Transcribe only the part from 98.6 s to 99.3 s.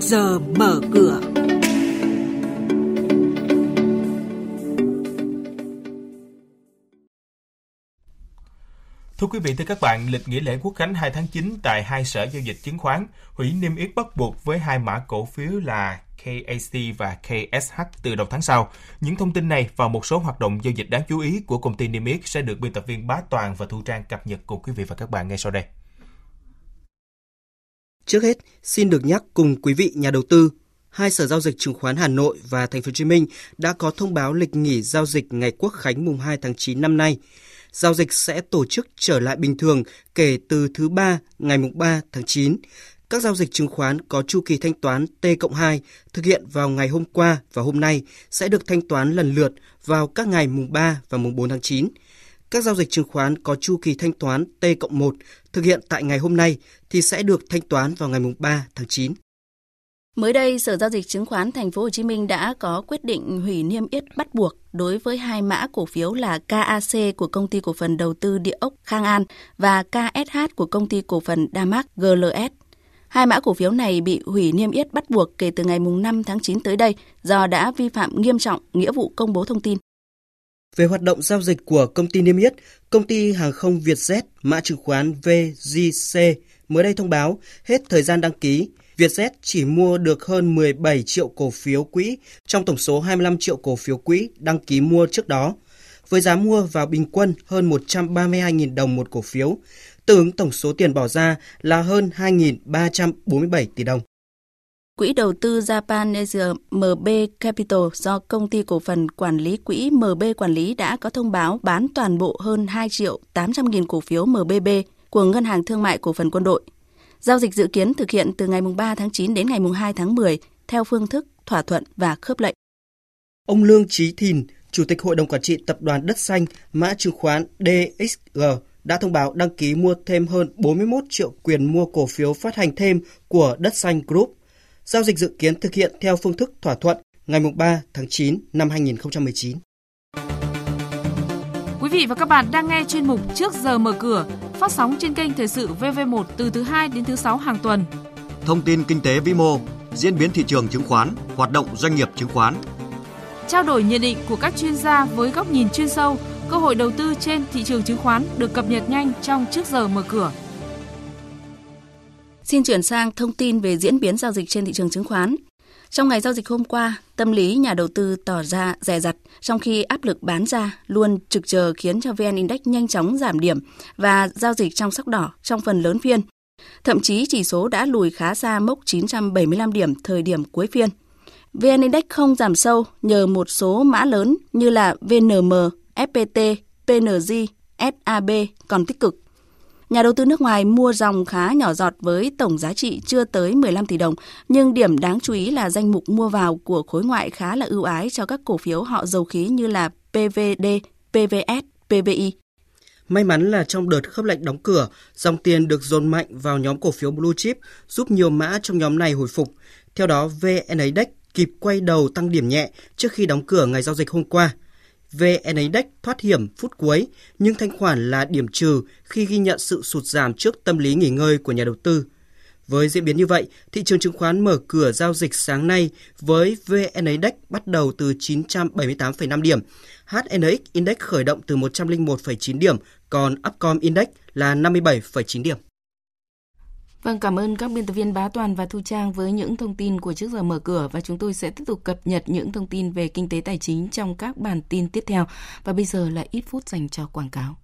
đồng một cổ